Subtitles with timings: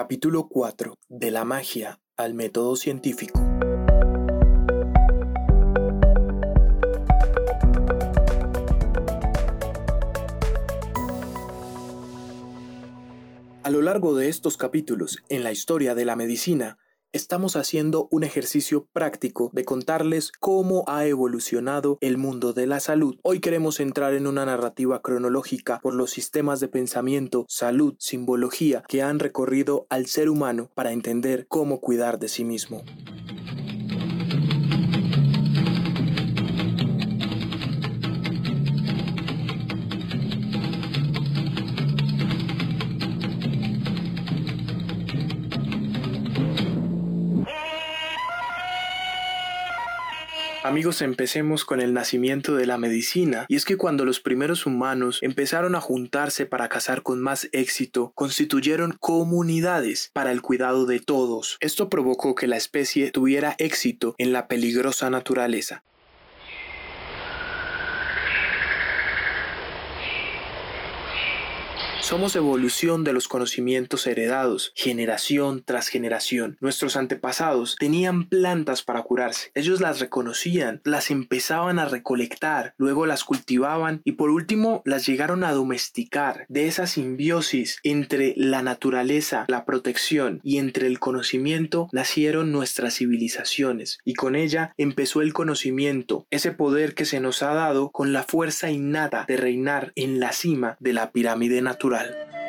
[0.00, 0.94] Capítulo 4.
[1.08, 3.40] De la magia al método científico.
[13.64, 16.78] A lo largo de estos capítulos en la historia de la medicina,
[17.12, 23.16] estamos haciendo un ejercicio práctico de contarles cómo ha evolucionado el mundo de la salud.
[23.22, 29.02] Hoy queremos entrar en una narrativa cronológica por los sistemas de pensamiento, salud, simbología que
[29.02, 32.82] han recorrido al ser humano para entender cómo cuidar de sí mismo.
[50.68, 55.18] Amigos, empecemos con el nacimiento de la medicina, y es que cuando los primeros humanos
[55.22, 61.56] empezaron a juntarse para cazar con más éxito, constituyeron comunidades para el cuidado de todos.
[61.60, 65.84] Esto provocó que la especie tuviera éxito en la peligrosa naturaleza.
[72.08, 76.56] Somos evolución de los conocimientos heredados, generación tras generación.
[76.58, 79.50] Nuestros antepasados tenían plantas para curarse.
[79.54, 85.44] Ellos las reconocían, las empezaban a recolectar, luego las cultivaban y por último las llegaron
[85.44, 86.46] a domesticar.
[86.48, 93.98] De esa simbiosis entre la naturaleza, la protección y entre el conocimiento nacieron nuestras civilizaciones
[94.06, 98.22] y con ella empezó el conocimiento, ese poder que se nos ha dado con la
[98.22, 101.97] fuerza innata de reinar en la cima de la pirámide natural.
[102.04, 102.47] Luego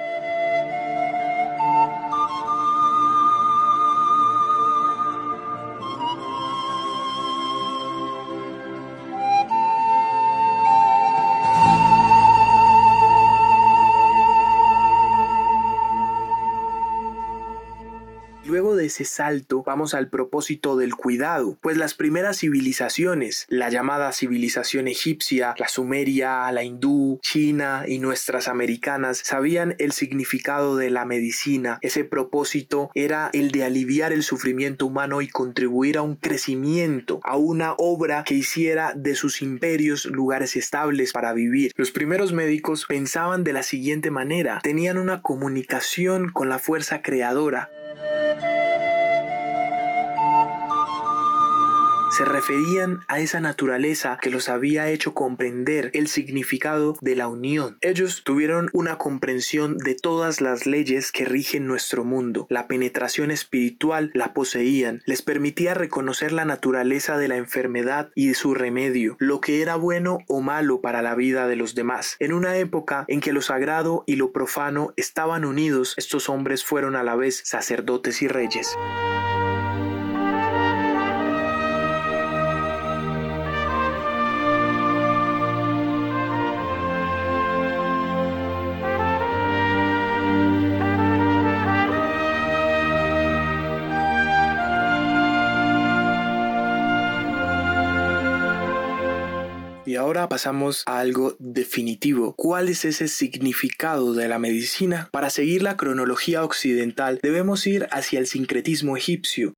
[19.06, 25.68] salto vamos al propósito del cuidado, pues las primeras civilizaciones, la llamada civilización egipcia, la
[25.68, 31.80] sumeria, la hindú, china y nuestras americanas, sabían el significado de la medicina.
[31.82, 37.38] Ese propósito era el de aliviar el sufrimiento humano y contribuir a un crecimiento, a
[37.38, 41.72] una obra que hiciera de sus imperios lugares estables para vivir.
[41.76, 47.70] Los primeros médicos pensaban de la siguiente manera, tenían una comunicación con la fuerza creadora,
[52.20, 57.78] se referían a esa naturaleza que los había hecho comprender el significado de la unión.
[57.80, 62.46] Ellos tuvieron una comprensión de todas las leyes que rigen nuestro mundo.
[62.50, 68.54] La penetración espiritual la poseían, les permitía reconocer la naturaleza de la enfermedad y su
[68.54, 72.18] remedio, lo que era bueno o malo para la vida de los demás.
[72.20, 76.98] En una época en que lo sagrado y lo profano estaban unidos, estos hombres fueron
[76.98, 78.76] a la vez sacerdotes y reyes.
[100.28, 102.34] Pasamos a algo definitivo.
[102.36, 105.10] ¿Cuál es ese significado de la medicina?
[105.12, 109.54] Para seguir la cronología occidental debemos ir hacia el sincretismo egipcio,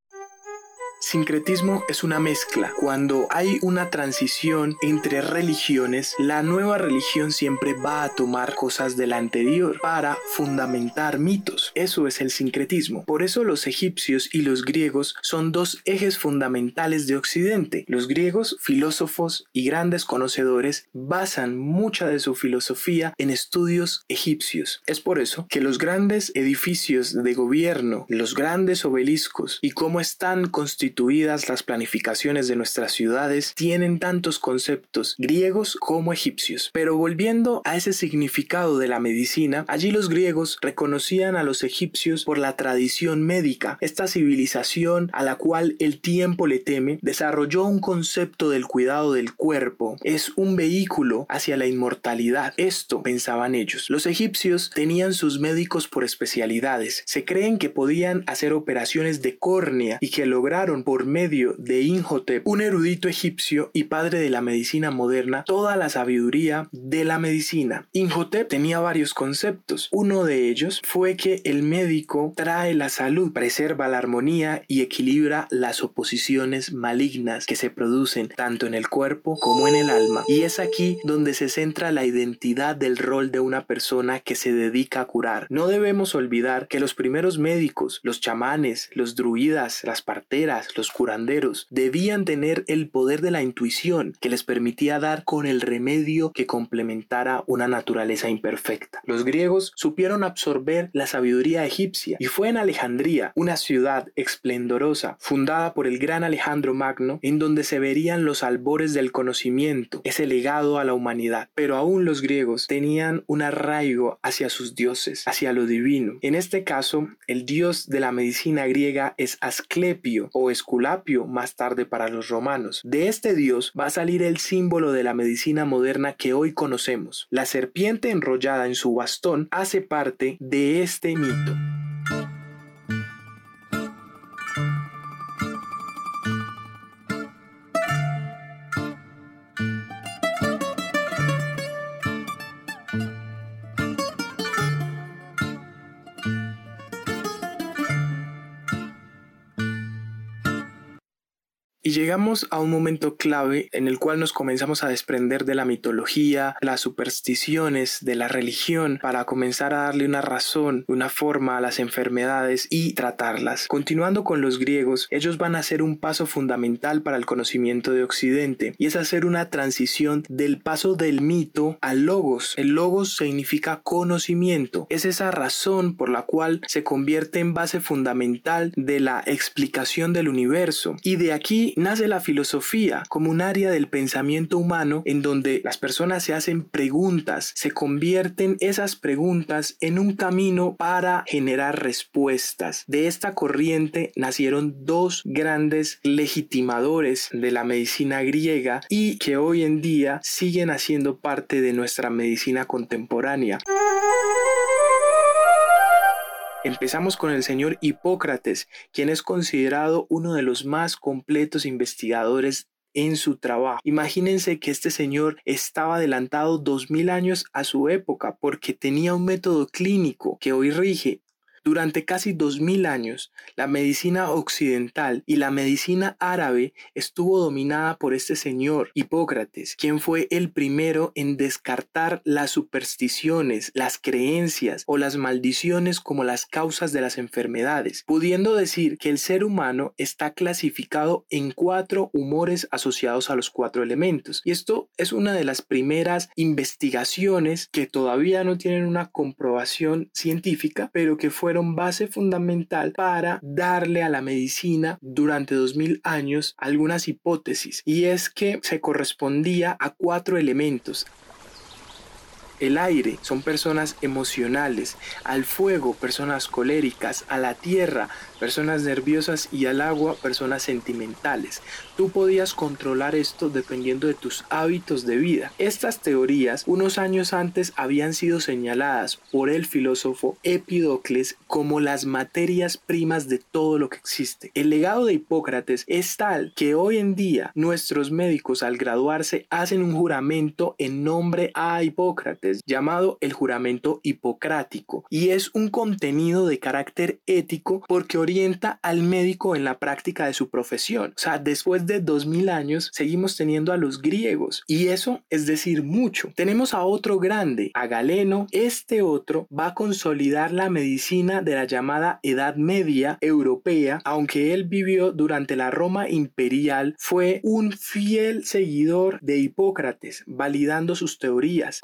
[1.01, 2.73] Sincretismo es una mezcla.
[2.79, 9.07] Cuando hay una transición entre religiones, la nueva religión siempre va a tomar cosas de
[9.07, 11.71] la anterior para fundamentar mitos.
[11.73, 13.03] Eso es el sincretismo.
[13.03, 17.83] Por eso los egipcios y los griegos son dos ejes fundamentales de Occidente.
[17.87, 24.83] Los griegos, filósofos y grandes conocedores, basan mucha de su filosofía en estudios egipcios.
[24.85, 30.47] Es por eso que los grandes edificios de gobierno, los grandes obeliscos y cómo están
[30.47, 36.69] constituidos las planificaciones de nuestras ciudades tienen tantos conceptos griegos como egipcios.
[36.73, 42.23] Pero volviendo a ese significado de la medicina, allí los griegos reconocían a los egipcios
[42.25, 43.77] por la tradición médica.
[43.81, 49.33] Esta civilización a la cual el tiempo le teme desarrolló un concepto del cuidado del
[49.33, 49.97] cuerpo.
[50.03, 52.53] Es un vehículo hacia la inmortalidad.
[52.57, 53.89] Esto pensaban ellos.
[53.89, 57.03] Los egipcios tenían sus médicos por especialidades.
[57.05, 62.47] Se creen que podían hacer operaciones de córnea y que lograron por medio de Inhotep,
[62.47, 67.87] un erudito egipcio y padre de la medicina moderna, toda la sabiduría de la medicina.
[67.93, 69.89] Inhotep tenía varios conceptos.
[69.91, 75.47] Uno de ellos fue que el médico trae la salud, preserva la armonía y equilibra
[75.49, 80.23] las oposiciones malignas que se producen tanto en el cuerpo como en el alma.
[80.27, 84.53] Y es aquí donde se centra la identidad del rol de una persona que se
[84.53, 85.47] dedica a curar.
[85.49, 91.67] No debemos olvidar que los primeros médicos, los chamanes, los druidas, las parteras, los curanderos,
[91.69, 96.45] debían tener el poder de la intuición que les permitía dar con el remedio que
[96.45, 99.01] complementara una naturaleza imperfecta.
[99.05, 105.73] Los griegos supieron absorber la sabiduría egipcia y fue en Alejandría, una ciudad esplendorosa fundada
[105.73, 110.79] por el gran Alejandro Magno, en donde se verían los albores del conocimiento, ese legado
[110.79, 111.49] a la humanidad.
[111.55, 116.13] Pero aún los griegos tenían un arraigo hacia sus dioses, hacia lo divino.
[116.21, 121.87] En este caso, el dios de la medicina griega es Asclepio o Esculapio más tarde
[121.87, 122.81] para los romanos.
[122.83, 127.25] De este dios va a salir el símbolo de la medicina moderna que hoy conocemos.
[127.31, 131.55] La serpiente enrollada en su bastón hace parte de este mito.
[151.91, 156.55] Llegamos a un momento clave en el cual nos comenzamos a desprender de la mitología,
[156.61, 161.79] las supersticiones, de la religión, para comenzar a darle una razón, una forma a las
[161.79, 163.67] enfermedades y tratarlas.
[163.67, 168.03] Continuando con los griegos, ellos van a hacer un paso fundamental para el conocimiento de
[168.05, 172.53] Occidente, y es hacer una transición del paso del mito al logos.
[172.55, 174.87] El logos significa conocimiento.
[174.89, 180.29] Es esa razón por la cual se convierte en base fundamental de la explicación del
[180.29, 180.95] universo.
[181.03, 185.77] Y de aquí nace la filosofía como un área del pensamiento humano en donde las
[185.77, 192.83] personas se hacen preguntas, se convierten esas preguntas en un camino para generar respuestas.
[192.87, 199.81] De esta corriente nacieron dos grandes legitimadores de la medicina griega y que hoy en
[199.81, 203.59] día siguen haciendo parte de nuestra medicina contemporánea.
[206.63, 213.15] Empezamos con el señor Hipócrates, quien es considerado uno de los más completos investigadores en
[213.15, 213.79] su trabajo.
[213.83, 219.25] Imagínense que este señor estaba adelantado dos mil años a su época porque tenía un
[219.25, 221.21] método clínico que hoy rige
[221.63, 228.13] durante casi dos mil años, la medicina occidental y la medicina árabe estuvo dominada por
[228.13, 235.17] este señor Hipócrates, quien fue el primero en descartar las supersticiones, las creencias o las
[235.17, 241.25] maldiciones como las causas de las enfermedades, pudiendo decir que el ser humano está clasificado
[241.29, 244.41] en cuatro humores asociados a los cuatro elementos.
[244.45, 250.89] Y esto es una de las primeras investigaciones que todavía no tienen una comprobación científica,
[250.93, 257.09] pero que fue fueron base fundamental para darle a la medicina durante 2000 años algunas
[257.09, 257.81] hipótesis.
[257.83, 261.07] Y es que se correspondía a cuatro elementos
[262.61, 268.09] el aire son personas emocionales, al fuego personas coléricas, a la tierra
[268.41, 271.61] personas nerviosas y al agua personas sentimentales.
[271.95, 275.51] Tú podías controlar esto dependiendo de tus hábitos de vida.
[275.59, 282.77] Estas teorías unos años antes habían sido señaladas por el filósofo Epidocles como las materias
[282.77, 284.49] primas de todo lo que existe.
[284.55, 289.83] El legado de Hipócrates es tal que hoy en día nuestros médicos al graduarse hacen
[289.83, 296.59] un juramento en nombre a Hipócrates llamado el juramento hipocrático y es un contenido de
[296.59, 301.13] carácter ético porque orienta al médico en la práctica de su profesión.
[301.15, 305.83] O sea, después de 2000 años seguimos teniendo a los griegos y eso es decir
[305.83, 306.31] mucho.
[306.35, 308.47] Tenemos a otro grande, a Galeno.
[308.51, 314.65] Este otro va a consolidar la medicina de la llamada Edad Media europea, aunque él
[314.65, 321.79] vivió durante la Roma imperial, fue un fiel seguidor de Hipócrates, validando sus teorías,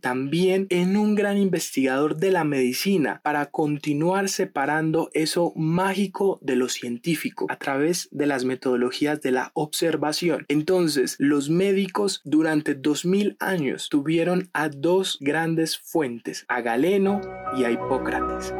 [0.00, 6.68] también en un gran investigador de la medicina para continuar separando eso mágico de lo
[6.68, 10.44] científico a través de las metodologías de la observación.
[10.48, 17.20] Entonces, los médicos durante 2000 años tuvieron a dos grandes fuentes, a Galeno
[17.56, 18.54] y a Hipócrates.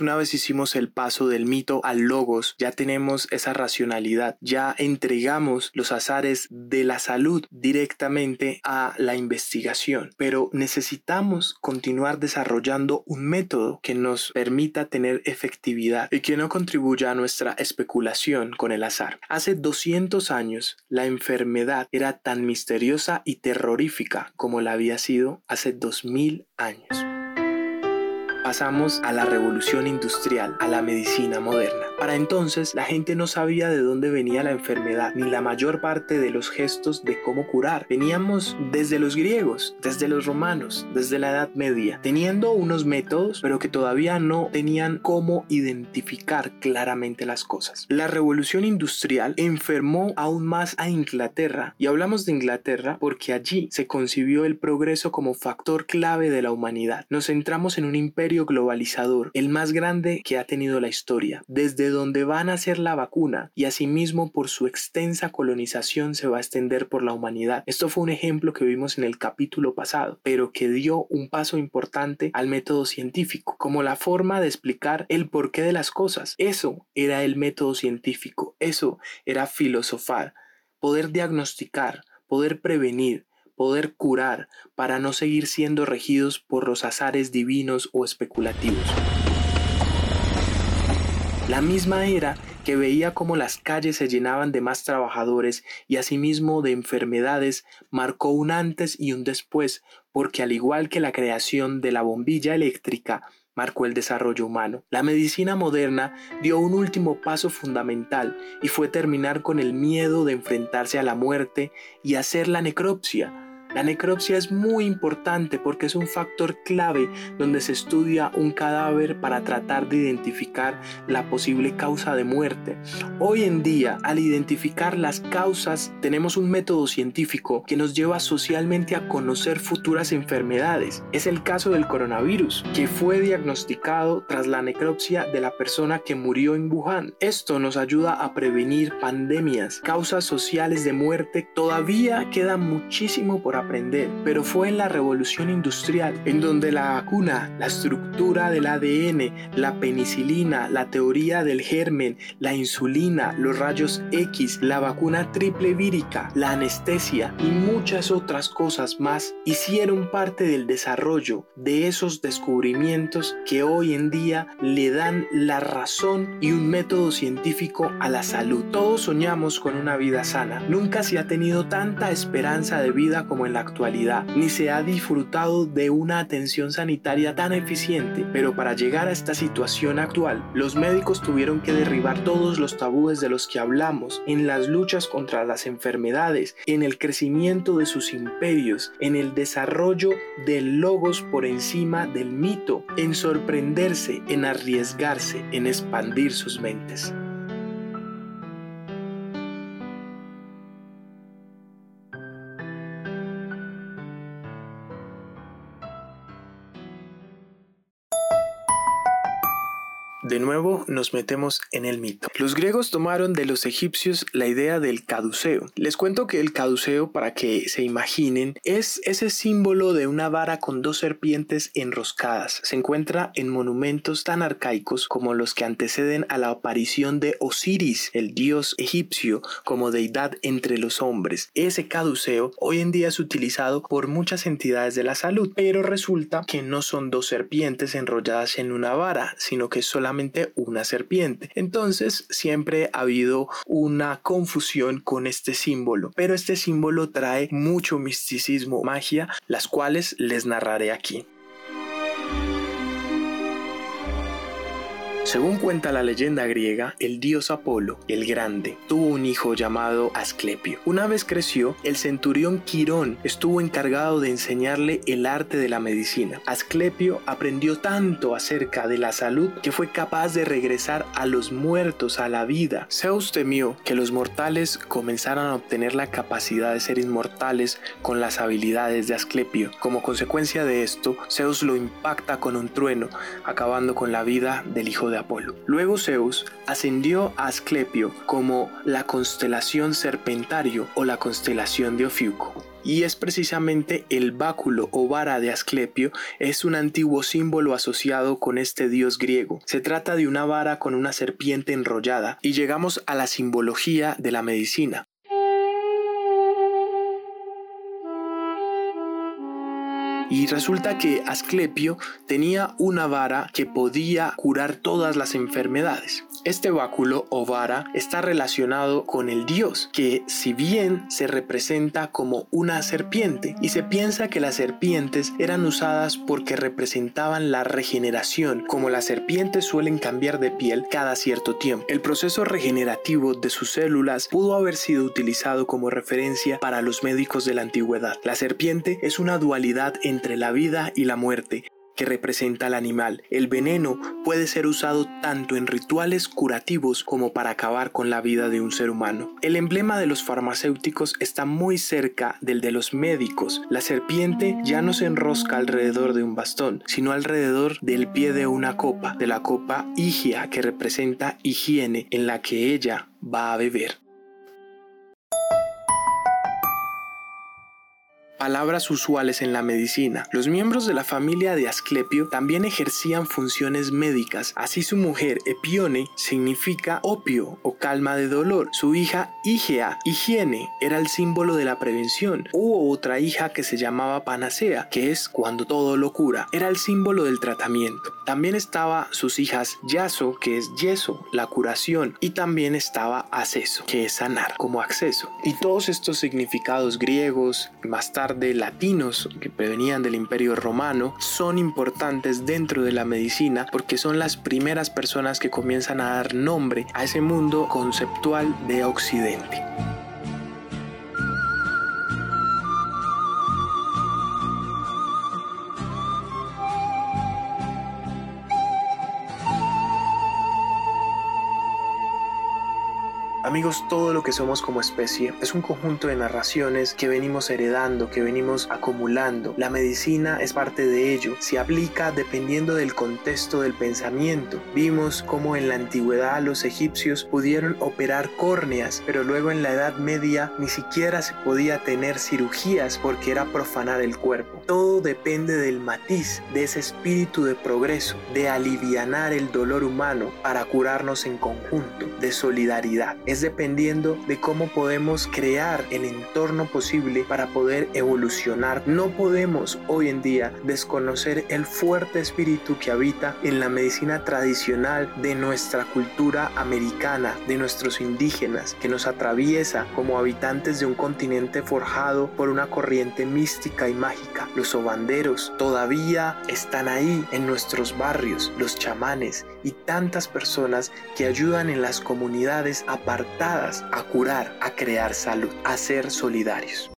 [0.00, 5.70] Una vez hicimos el paso del mito al logos, ya tenemos esa racionalidad, ya entregamos
[5.74, 13.80] los azares de la salud directamente a la investigación, pero necesitamos continuar desarrollando un método
[13.82, 19.18] que nos permita tener efectividad y que no contribuya a nuestra especulación con el azar.
[19.28, 25.72] Hace 200 años, la enfermedad era tan misteriosa y terrorífica como la había sido hace
[25.72, 27.15] 2000 años
[28.46, 31.95] pasamos a la revolución industrial, a la medicina moderna.
[31.98, 36.18] Para entonces la gente no sabía de dónde venía la enfermedad ni la mayor parte
[36.18, 37.86] de los gestos de cómo curar.
[37.88, 43.58] Veníamos desde los griegos, desde los romanos, desde la Edad Media, teniendo unos métodos pero
[43.58, 47.86] que todavía no tenían cómo identificar claramente las cosas.
[47.88, 53.86] La revolución industrial enfermó aún más a Inglaterra y hablamos de Inglaterra porque allí se
[53.86, 57.06] concibió el progreso como factor clave de la humanidad.
[57.08, 61.85] Nos centramos en un imperio globalizador, el más grande que ha tenido la historia, desde
[61.90, 66.40] donde van a ser la vacuna y asimismo por su extensa colonización se va a
[66.40, 67.64] extender por la humanidad.
[67.66, 71.58] Esto fue un ejemplo que vimos en el capítulo pasado, pero que dio un paso
[71.58, 76.34] importante al método científico, como la forma de explicar el porqué de las cosas.
[76.38, 80.34] Eso era el método científico, eso era filosofar,
[80.78, 83.26] poder diagnosticar, poder prevenir,
[83.56, 88.84] poder curar para no seguir siendo regidos por los azares divinos o especulativos.
[91.48, 96.60] La misma era que veía cómo las calles se llenaban de más trabajadores y asimismo
[96.60, 101.92] de enfermedades marcó un antes y un después, porque al igual que la creación de
[101.92, 103.22] la bombilla eléctrica,
[103.54, 104.84] marcó el desarrollo humano.
[104.90, 110.32] La medicina moderna dio un último paso fundamental y fue terminar con el miedo de
[110.32, 111.70] enfrentarse a la muerte
[112.02, 113.45] y hacer la necropsia,
[113.76, 119.20] la necropsia es muy importante porque es un factor clave donde se estudia un cadáver
[119.20, 122.78] para tratar de identificar la posible causa de muerte.
[123.18, 128.96] Hoy en día, al identificar las causas, tenemos un método científico que nos lleva socialmente
[128.96, 131.04] a conocer futuras enfermedades.
[131.12, 136.14] Es el caso del coronavirus, que fue diagnosticado tras la necropsia de la persona que
[136.14, 137.14] murió en Wuhan.
[137.20, 141.46] Esto nos ayuda a prevenir pandemias, causas sociales de muerte.
[141.54, 143.65] Todavía queda muchísimo por aprender,
[144.24, 149.78] pero fue en la revolución industrial, en donde la vacuna, la estructura del ADN, la
[149.80, 156.52] penicilina, la teoría del germen, la insulina, los rayos X, la vacuna triple vírica, la
[156.52, 163.94] anestesia y muchas otras cosas más hicieron parte del desarrollo de esos descubrimientos que hoy
[163.94, 168.64] en día le dan la razón y un método científico a la salud.
[168.70, 170.60] Todos soñamos con una vida sana.
[170.68, 174.82] Nunca se ha tenido tanta esperanza de vida como en la actualidad, ni se ha
[174.82, 180.76] disfrutado de una atención sanitaria tan eficiente, pero para llegar a esta situación actual, los
[180.76, 185.44] médicos tuvieron que derribar todos los tabúes de los que hablamos en las luchas contra
[185.44, 190.10] las enfermedades, en el crecimiento de sus imperios, en el desarrollo
[190.44, 197.14] de logos por encima del mito, en sorprenderse, en arriesgarse, en expandir sus mentes.
[210.28, 212.26] De nuevo nos metemos en el mito.
[212.34, 215.70] Los griegos tomaron de los egipcios la idea del caduceo.
[215.76, 220.58] Les cuento que el caduceo, para que se imaginen, es ese símbolo de una vara
[220.58, 222.60] con dos serpientes enroscadas.
[222.64, 228.10] Se encuentra en monumentos tan arcaicos como los que anteceden a la aparición de Osiris,
[228.12, 231.50] el dios egipcio, como deidad entre los hombres.
[231.54, 236.42] Ese caduceo hoy en día es utilizado por muchas entidades de la salud, pero resulta
[236.48, 240.15] que no son dos serpientes enrolladas en una vara, sino que solamente
[240.54, 241.50] una serpiente.
[241.54, 248.82] Entonces siempre ha habido una confusión con este símbolo, pero este símbolo trae mucho misticismo,
[248.82, 251.26] magia, las cuales les narraré aquí.
[255.36, 260.78] Según cuenta la leyenda griega, el dios Apolo, el Grande, tuvo un hijo llamado Asclepio.
[260.86, 266.40] Una vez creció, el centurión Quirón estuvo encargado de enseñarle el arte de la medicina.
[266.46, 272.18] Asclepio aprendió tanto acerca de la salud que fue capaz de regresar a los muertos
[272.18, 272.86] a la vida.
[272.90, 278.40] Zeus temió que los mortales comenzaran a obtener la capacidad de ser inmortales con las
[278.40, 279.70] habilidades de Asclepio.
[279.80, 283.10] Como consecuencia de esto, Zeus lo impacta con un trueno,
[283.44, 285.25] acabando con la vida del hijo de Apolo.
[285.66, 293.02] Luego Zeus ascendió a Asclepio como la constelación Serpentario o la constelación de Ofiuco y
[293.02, 298.88] es precisamente el báculo o vara de Asclepio, es un antiguo símbolo asociado con este
[298.88, 299.60] dios griego.
[299.64, 304.30] Se trata de una vara con una serpiente enrollada y llegamos a la simbología de
[304.30, 305.08] la medicina.
[310.28, 316.25] Y resulta que Asclepio tenía una vara que podía curar todas las enfermedades.
[316.46, 322.46] Este báculo o vara está relacionado con el dios, que si bien se representa como
[322.52, 328.90] una serpiente, y se piensa que las serpientes eran usadas porque representaban la regeneración, como
[328.90, 331.84] las serpientes suelen cambiar de piel cada cierto tiempo.
[331.88, 337.44] El proceso regenerativo de sus células pudo haber sido utilizado como referencia para los médicos
[337.44, 338.18] de la antigüedad.
[338.22, 341.64] La serpiente es una dualidad entre la vida y la muerte,
[341.96, 343.22] que representa al animal.
[343.30, 348.48] El veneno puede ser usado tanto en rituales curativos como para acabar con la vida
[348.48, 349.34] de un ser humano.
[349.42, 353.62] El emblema de los farmacéuticos está muy cerca del de los médicos.
[353.70, 358.46] La serpiente ya no se enrosca alrededor de un bastón, sino alrededor del pie de
[358.46, 363.56] una copa, de la copa Higia que representa higiene en la que ella va a
[363.56, 364.05] beber.
[368.38, 370.26] Palabras usuales en la medicina.
[370.32, 374.52] Los miembros de la familia de Asclepio también ejercían funciones médicas.
[374.56, 378.68] Así su mujer Epione significa opio o calma de dolor.
[378.72, 382.48] Su hija Igea, higiene, era el símbolo de la prevención.
[382.52, 386.46] Hubo otra hija que se llamaba Panacea, que es cuando todo lo cura.
[386.52, 388.12] Era el símbolo del tratamiento.
[388.24, 394.06] También estaba sus hijas Yaso, que es yeso, la curación, y también estaba Acceso, que
[394.06, 395.30] es sanar, como acceso.
[395.44, 402.44] Y todos estos significados griegos, más de latinos que provenían del imperio romano son importantes
[402.44, 407.04] dentro de la medicina porque son las primeras personas que comienzan a dar nombre a
[407.04, 409.62] ese mundo conceptual de Occidente.
[423.46, 428.10] Amigos, todo lo que somos como especie es un conjunto de narraciones que venimos heredando,
[428.10, 429.54] que venimos acumulando.
[429.56, 434.60] La medicina es parte de ello, se aplica dependiendo del contexto del pensamiento.
[434.74, 439.94] Vimos cómo en la antigüedad los egipcios pudieron operar córneas, pero luego en la Edad
[439.94, 444.60] Media ni siquiera se podía tener cirugías porque era profanar el cuerpo.
[444.66, 450.64] Todo depende del matiz, de ese espíritu de progreso, de alivianar el dolor humano para
[450.64, 457.88] curarnos en conjunto, de solidaridad dependiendo de cómo podemos crear el entorno posible para poder
[457.94, 458.82] evolucionar.
[458.86, 465.12] No podemos hoy en día desconocer el fuerte espíritu que habita en la medicina tradicional
[465.22, 471.62] de nuestra cultura americana, de nuestros indígenas, que nos atraviesa como habitantes de un continente
[471.62, 474.48] forjado por una corriente mística y mágica.
[474.54, 481.68] Los sobanderos todavía están ahí en nuestros barrios, los chamanes y tantas personas que ayudan
[481.70, 482.98] en las comunidades a
[483.90, 486.95] a curar, a crear salud, a ser solidarios.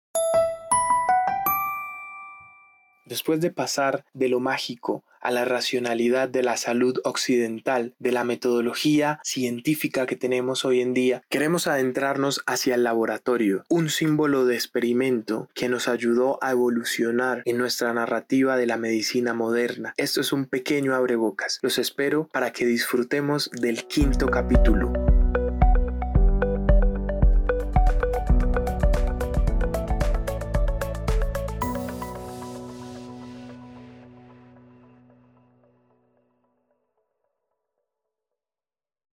[3.07, 8.25] Después de pasar de lo mágico a la racionalidad de la salud occidental, de la
[8.25, 14.55] metodología científica que tenemos hoy en día, queremos adentrarnos hacia el laboratorio, un símbolo de
[14.55, 19.95] experimento que nos ayudó a evolucionar en nuestra narrativa de la medicina moderna.
[19.97, 21.59] Esto es un pequeño abrebocas.
[21.63, 25.16] Los espero para que disfrutemos del quinto capítulo.